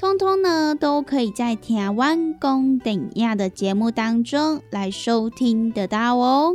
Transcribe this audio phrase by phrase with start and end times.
[0.00, 6.54] 通通呢，都可以在《台湾公等亚》的节目当中来收听得到哦。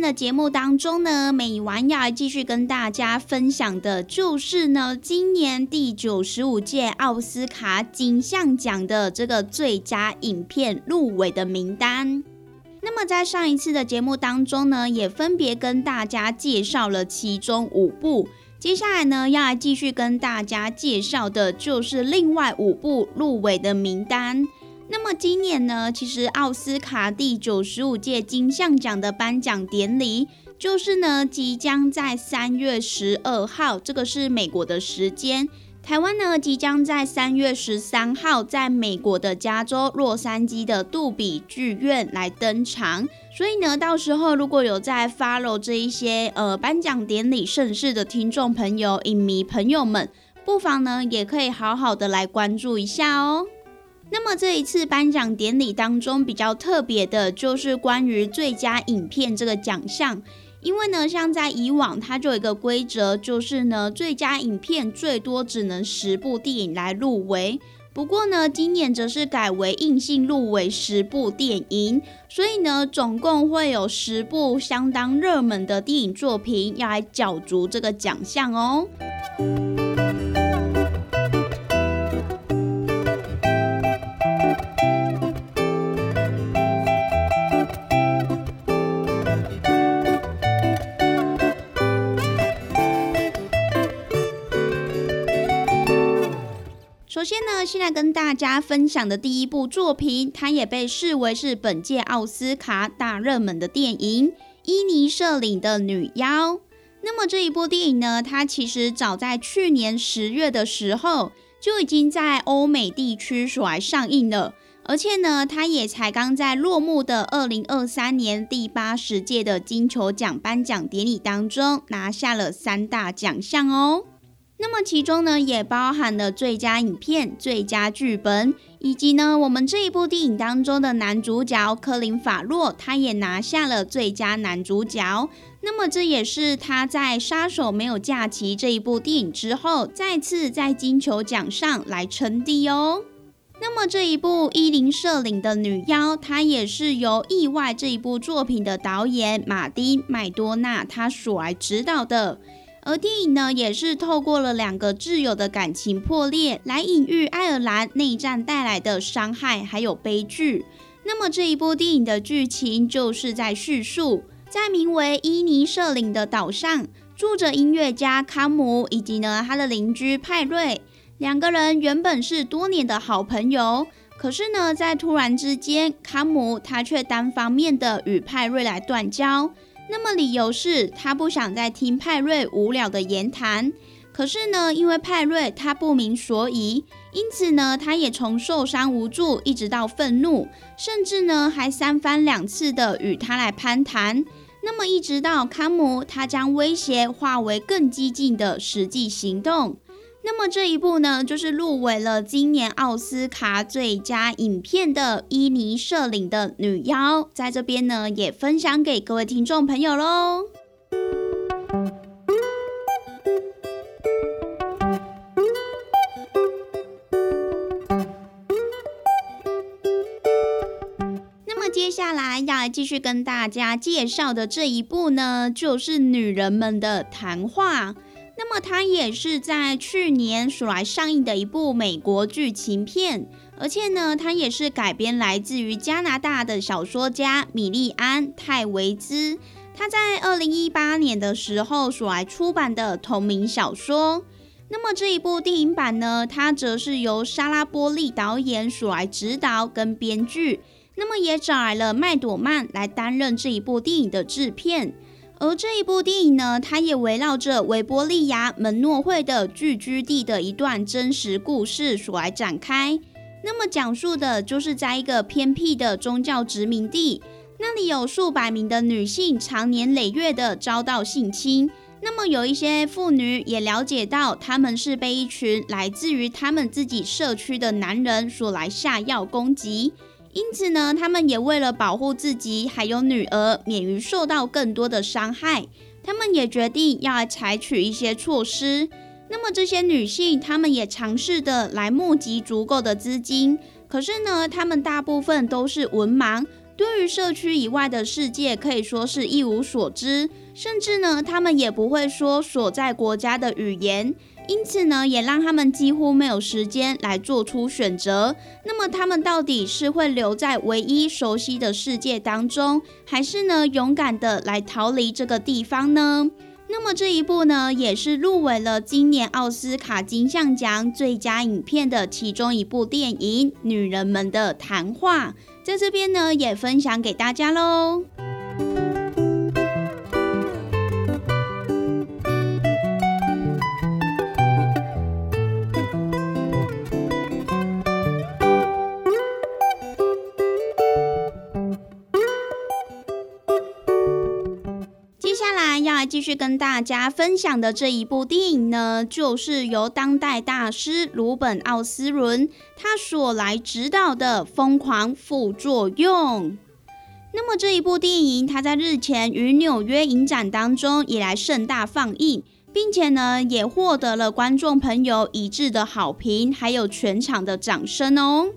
[0.00, 12.24] 天的节目当中呢，美完要来继续跟大家分享的，就是呢，今年第九十五届奥斯卡金像奖的这个最佳影片入围的名单。
[12.80, 18.26] 那么在上一次的节目当中呢，也分别跟大家介绍了其中五部，
[18.58, 24.46] 接下来呢，要来继续跟大家介绍的，就是另外五部入围的名单。
[24.92, 30.26] 那么今年呢，其实奥斯卡第九十五届金像奖的颁奖典礼，
[30.58, 35.48] 就是呢即将在三月十二号，这个是美国的时间，
[35.80, 43.08] 台湾呢即将在三月十三号，在美国的加州洛杉矶的杜比剧院来登场。
[43.32, 50.08] 所以呢，到时候如果有在 follow 这一些呃颁奖典礼盛事的听众朋友、影迷朋友们，
[50.44, 53.46] 不妨呢也可以好好的来关注一下哦。
[54.12, 60.22] 那么这一次颁奖典礼当中比较特别的，就是关于最佳影片这个奖项。
[60.62, 67.58] 因为呢，像在以往，它就有一个规则，就是呢，最佳影片最多只能十部电影来入围。
[67.92, 78.86] 不过呢，今年则是改为硬性入围十部电影，所以呢，总共会有十部相当热门的电影作品要来角逐这个奖项哦。
[97.46, 104.28] 那，现在跟大家分享的第一部作品，它也被视为是本届奥斯卡大热门的电影
[104.64, 106.54] 《伊尼舍领的女妖》。
[107.02, 124.04] 那么这一部电影呢，它其实早在去年十月的时候就已经在欧美地区所来上映了，而且呢，它也才刚在落幕的二零二三年第八十届的金球奖颁奖典礼当中拿下了三大奖项哦。
[124.62, 135.30] 那么其中呢，也包含了最佳影片、最佳剧本，以及呢，我们这一部电影当中的男主角科林·法洛，他也拿下了最佳男主角。
[135.62, 143.02] 那么这也是他在《杀手没有假期》这一部电影之后，再次在金球奖上来称帝哦。
[143.62, 152.38] 那么这一部《伊林舍领的女妖》，它也是由《意外》这一部作品的导演马丁·麦多纳他所来指导的。
[152.82, 160.64] 而电影呢，也是透过了两个挚友的感情破裂，来隐喻爱尔兰内战带来的伤害还有悲剧。
[161.04, 170.80] 那么这一部电影的剧情就是在叙述，在名为伊尼舍领的岛上，住着音乐家康姆以及呢他的邻居派瑞。
[171.18, 173.86] 两个人原本是多年的好朋友，
[174.16, 179.50] 可是呢，在突然之间，康姆他却单方面的与派瑞来断交。
[179.90, 183.72] 那么理由是他不想再听派瑞无聊的言谈。
[184.12, 194.24] 可是呢，因为派瑞他不明所以，因此呢，他也从受伤无助一直到愤怒，甚至呢还三番两次的与他来攀谈。
[194.62, 199.76] 那么一直到康姆他将威胁化为更激进的实际行动。
[200.22, 210.44] 那么这一部呢，就是入围了今年奥斯卡最佳影片的伊尼舍领的女妖，在这边呢也分享给各位听众朋友喽。
[221.72, 227.92] 接下来要来继续跟大家介绍的这一部呢，就是《女人们的谈话》。
[228.42, 233.28] 那么它也是在去年所来上映的一部美国剧情片，
[233.58, 239.38] 而且呢，它也是改编来自于加拿大的小说家米利安·泰维兹，
[239.74, 244.24] 他在二零一八年的时候所来出版的同名小说。
[244.70, 250.60] 那么这一部电影版呢，它则是由莎拉波利导演所来指导跟编剧。
[250.94, 254.94] 那么也找来了麦朵曼来担任这一部电影的制片，
[255.40, 263.00] 而这一部电影呢，它也围绕着维多利亚门诺会的聚居地的一段真实故事所来展开。
[263.42, 267.22] 那么讲述的就是在一个偏僻的宗教殖民地，
[267.58, 271.70] 那里有数百名的女性常年累月的遭到性侵。
[272.02, 279.94] 那么有一些妇女也了解到，他们是被一群来自于他们自己社区的男人所来下药攻击。
[280.32, 285.66] 因此呢，他们也为了保护自己还有女儿免于受到更多的伤害，
[286.04, 288.88] 他们也决定要来采取一些措施。
[289.28, 304.14] 那么这些女性，她们也尝试的来募集足够的资金，可是呢，她们大部分都是文盲，对于社区以外的世界可以说是一无所知，甚至呢，她们也不会说所在国家的语言。
[304.50, 308.34] 因此呢，也让他们几乎没有时间来做出选择。
[308.64, 316.28] 那么，他们到底是会留在唯一熟悉的世界当中，还是呢，勇敢的来逃离这个地方呢？
[316.68, 325.28] 那么这一部呢，也是入围了今年奥斯卡金像奖最佳影片的其中一部电影《女人们的谈话》。
[325.62, 328.02] 在这边呢，也分享给大家喽。
[346.20, 352.46] 继续跟大家分享的这一部电影呢，就是由当代大师鲁本奥斯伦
[352.76, 356.50] 他所来指导的《疯狂副作用》。
[357.32, 368.50] 那么这一部电影，它在日前于纽约影展当中也来盛大放映，并且呢，也获得了观众朋友一致的好评，还有全场的掌声哦。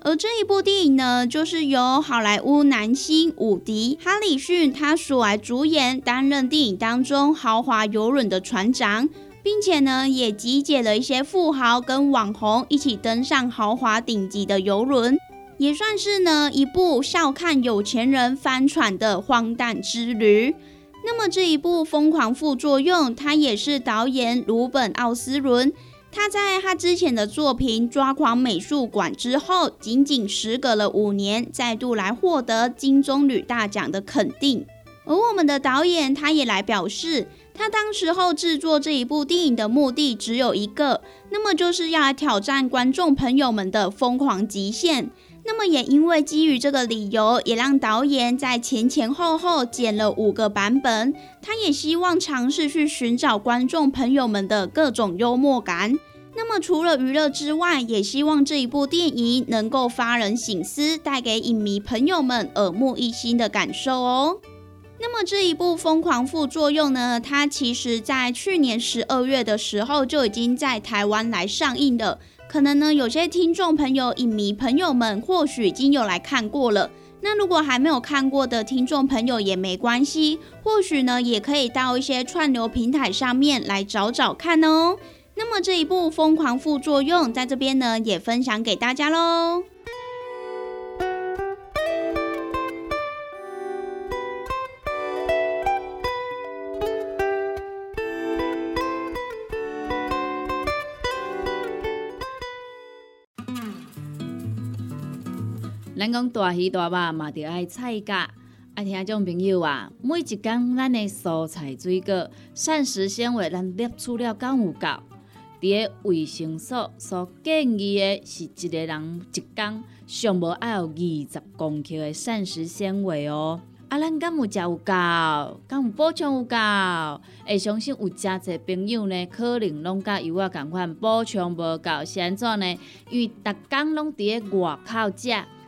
[0.00, 9.08] 而这一部电影呢，就是由好莱坞男星伍迪·哈里逊他所来主演，担任电影当中豪华游轮的船长，
[9.42, 15.18] 并且呢，也集结了一些富豪跟网红一起登上豪华顶级的游轮，
[15.58, 20.54] 也算是呢一部笑看有钱人翻船的荒诞之旅。
[21.04, 25.72] 那么这一部《疯狂副作用》，它也是导演鲁本·奥斯伦。
[26.10, 34.66] 他在他之前的作品《抓狂美术馆》之后，仅仅时隔了五年，再度来获得金棕榈大奖的肯定。
[35.04, 45.10] 而我们的导演他也来表示，他当时候制作这一部电影的目的只有一个，那么就是要来挑战观众朋友们的疯狂极限。
[45.50, 51.14] 那么也因为基于这个理由，也让导演在前前后后剪了五个版本。
[51.40, 55.98] 他也希望尝试去寻找观众朋友们的各种幽默感。
[56.36, 64.36] 那么除了娱乐之外，也希望这一部电影能够发人省思，带给影迷朋友们耳目一新的感受哦。
[65.00, 72.18] 那么这一部《疯狂副作用》呢，它其实在去年十二月的时候就已经在台湾来上映了。
[72.48, 76.90] 可能呢，有些听众朋友、影迷朋友们或许已经有来看过了。
[77.20, 84.96] 那如果还没有看过的听众朋友也没关系，或许呢，也可以到一些串流平台上面来找找看哦。
[85.34, 89.62] 那么这一部《疯狂副作用》在这边呢，也分享给大家喽。
[105.98, 108.30] 咱讲大鱼大肉嘛，就爱菜价。
[108.76, 114.86] 啊，听众朋友啊，每一工咱的蔬菜水果、膳食纤维，咱摄取了敢有够？
[115.60, 123.60] 伫个卫生所所建议的是一个人一工上无爱有二十公克的膳食纤维哦。
[123.88, 124.84] 啊，咱敢有食有够？
[125.66, 126.56] 敢有补充有够？
[127.44, 132.78] 会相信有诚侪朋友呢，可能拢甲有我共款补充无够，是安怎呢？
[133.10, 135.34] 因为逐工拢伫个外口食，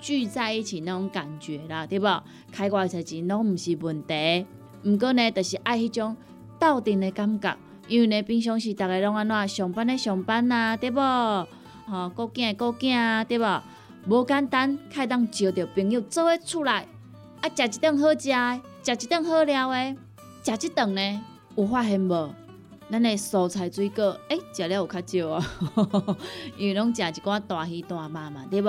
[0.00, 2.06] 聚在一起那种感觉啦，对不？
[2.50, 4.46] 开偌侪钱拢毋是问题，
[4.84, 6.16] 毋过呢，就是爱迄种
[6.58, 7.56] 斗阵的感觉，
[7.88, 11.00] 因为呢，平常时逐个拢安怎上班的上班呐，对不？
[11.00, 13.44] 吼，顾囝顾囝，对不？
[14.06, 16.86] 无简单，开当招着朋友做伙出来，
[17.42, 19.96] 啊，食一顿好食的，食一顿好料的。
[20.42, 21.22] 食一顿呢，
[21.56, 22.34] 有发现无？
[22.90, 25.46] 咱的蔬菜水果，诶，食了有较少啊，
[26.56, 28.68] 因为拢食一寡大鱼大肉嘛，对不？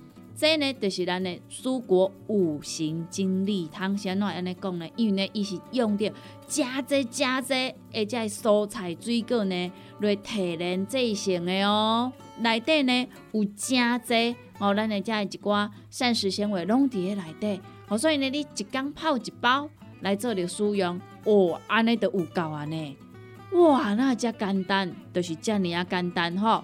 [0.41, 3.95] 这呢，就是咱的蔬果五行精力汤。
[3.95, 4.89] 先怎安尼讲呢？
[4.95, 6.11] 因为呢，伊是用着
[6.47, 7.53] 加济加济，
[7.93, 12.11] 而且蔬菜水果呢来提炼制成的哦。
[12.39, 17.61] 内底呢有真济哦，咱的这一寡膳食纤维拢伫咧内底。
[17.87, 19.69] 哦，所以呢，你一缸泡一包
[19.99, 22.97] 来做着使用，哦，安尼就有够安尼。
[23.51, 26.63] 哇，那遮简单，就是遮尔啊简单吼！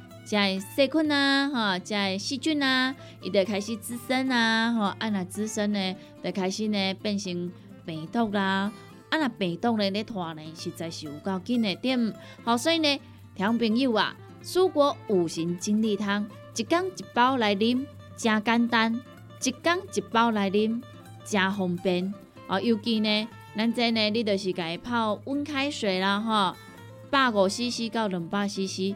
[0.31, 7.51] 即个细菌啊，吼，即个细菌啊，伊就开始滋生啊，吼，啊若滋生呢，就开始呢变成
[7.85, 8.71] 病毒啦，
[9.09, 12.13] 啊若病毒呢咧拖呢，实在是有够紧的点。
[12.45, 13.01] 好，所以呢，
[13.35, 17.85] 听朋友啊，蔬果五行精力汤，一缸一包来啉，
[18.15, 19.01] 真简单；
[19.43, 20.81] 一缸一包来啉，
[21.25, 22.13] 真方便。
[22.47, 26.55] 哦，尤其呢，咱这呢，你就是家泡温开水啦，吼，
[27.09, 28.95] 百五 CC 到两百 CC，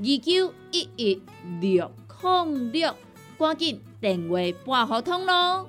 [0.00, 1.22] 二九一一
[1.60, 1.90] 六
[2.22, 2.94] 零六，
[3.36, 5.68] 赶紧电话拨合通咯！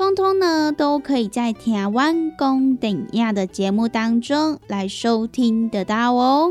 [0.00, 6.50] 通通呢，都可以在台湾公等亚的节目当中来收听得到哦。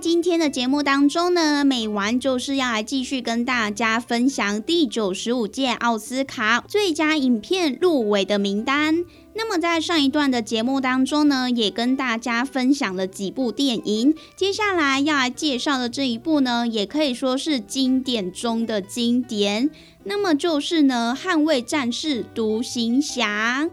[0.00, 9.04] 今天的节目当中呢，美完就是要来继续跟大家分享第九十五届奥斯卡最佳影片入围的名单。
[9.34, 14.14] 那么在上一段的节目当中呢，也跟大家分享了几部电影。
[14.36, 19.68] 接下来要来介绍的这一部呢，也可以说是经典中的经典。
[20.04, 23.64] 那么就是呢，《捍卫战士：独行侠》。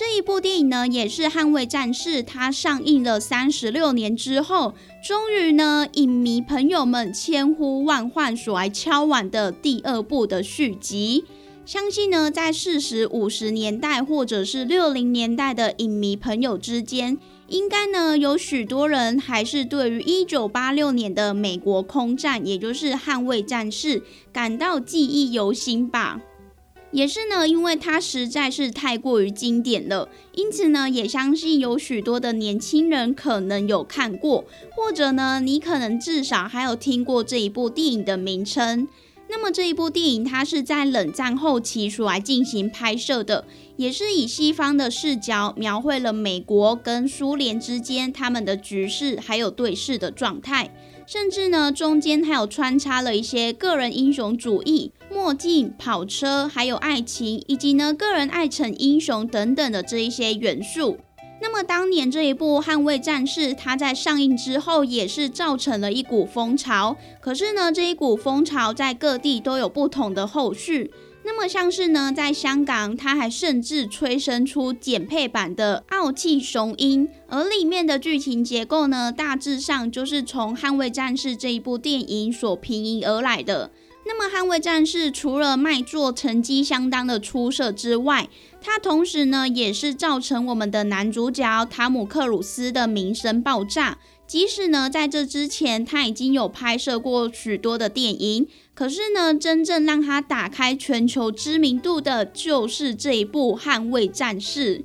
[0.00, 4.72] 这一部电影呢，也是《捍卫战士》它上映了三十六年之后，
[5.06, 11.26] 终于呢，影迷朋友们千呼万唤所来敲碗的第二部的续集。
[11.66, 24.00] 相信呢，在四十五十年代或者是六零年代的影迷朋友之间，应该呢有许多人还是对于一九八六年的美国空战，也就是《捍卫战士》
[24.32, 26.22] 感到记忆犹新吧。
[26.92, 38.88] 也是呢，因为它实在是太过于经典了，因此呢，也相信有许多的年轻人可能有看过，或者呢，你可能至少还有听过这一部电影的名称。
[39.28, 43.44] 那么这一部电影它是在冷战后期所来进行拍摄的，
[43.76, 50.74] 也是以西方的视角描绘了美国跟苏联之间他们的局势还有对视的状态。
[51.06, 60.98] 甚至呢，中间还有穿插了一些个人英雄主义、墨镜、跑车，还有爱情，以及呢个人爱逞英雄等等的这一些元素。
[61.42, 66.96] 那么当年这一部《捍卫战士》，它在上映之后也是造成了一股风潮。
[67.20, 70.90] 可是呢，这一股风潮在各地都有不同的后续。
[71.22, 83.70] 那么像是呢，在香港，它还甚至催生出减配版的《傲气雄鹰》，而里面的剧情结构呢，大致上就是从《捍卫战士》这一部电影所平移而来的。
[84.12, 88.28] 那么，《捍卫战士》除了卖座成绩相当的出色之外，
[88.60, 93.98] 它同时呢，也是造成我们的男主角塔姆克鲁斯的名声爆炸。
[94.26, 104.78] 即使呢，在这之前他已经有拍摄过许多的电影，可是呢，真正让他打开全球知名度的，就是这一部《捍卫战士》。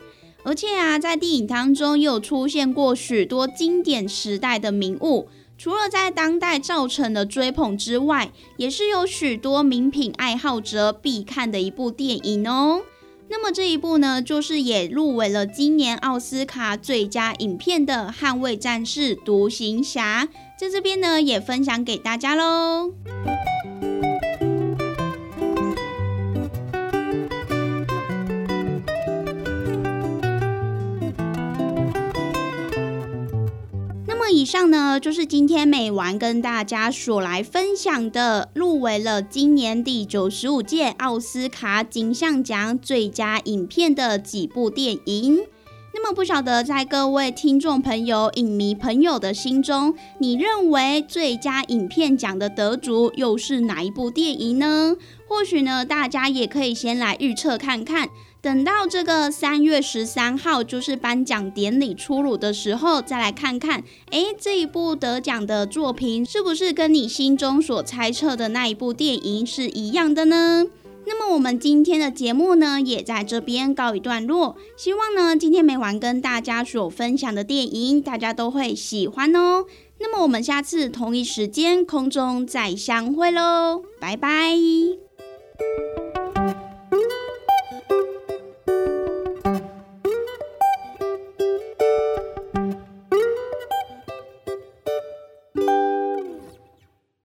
[0.44, 12.82] 而且啊，在电影当中又出现过许多经典时代的名物，除了在当代造成的追捧之外，也是有许多名品爱好者必看的一部电影哦。
[13.28, 20.26] 那么这一部呢，就是也入围了今年奥斯卡最佳影片的《捍卫战士：独行侠》，
[20.60, 22.92] 在这边呢也分享给大家喽。
[34.46, 45.40] 以上呢，就是今天美完跟大家所来分享的，入围了今年第九十五届奥斯卡金像奖最佳影片的几部电影。
[45.96, 54.96] 那么，不晓得在各位听众朋友、影迷朋友的心中，你认为最佳影片奖的得主又是哪一部电影呢？
[55.28, 58.10] 或许呢，大家也可以先来预测看看。
[58.46, 70.68] 等到这个三月十三号，就是颁奖典礼出炉的时候，再来看看，哎，这一部得奖的作品是不是跟你心中所猜测的那一部电影是一样的呢？
[71.08, 74.56] 那么我们今天的节目呢，也在这边告一段落。
[74.78, 79.66] 希望呢，今天每晚跟大家所分享的电影，大家都会喜欢哦。
[79.98, 84.56] 那么我们下次同一时间空中再相会喽，拜拜。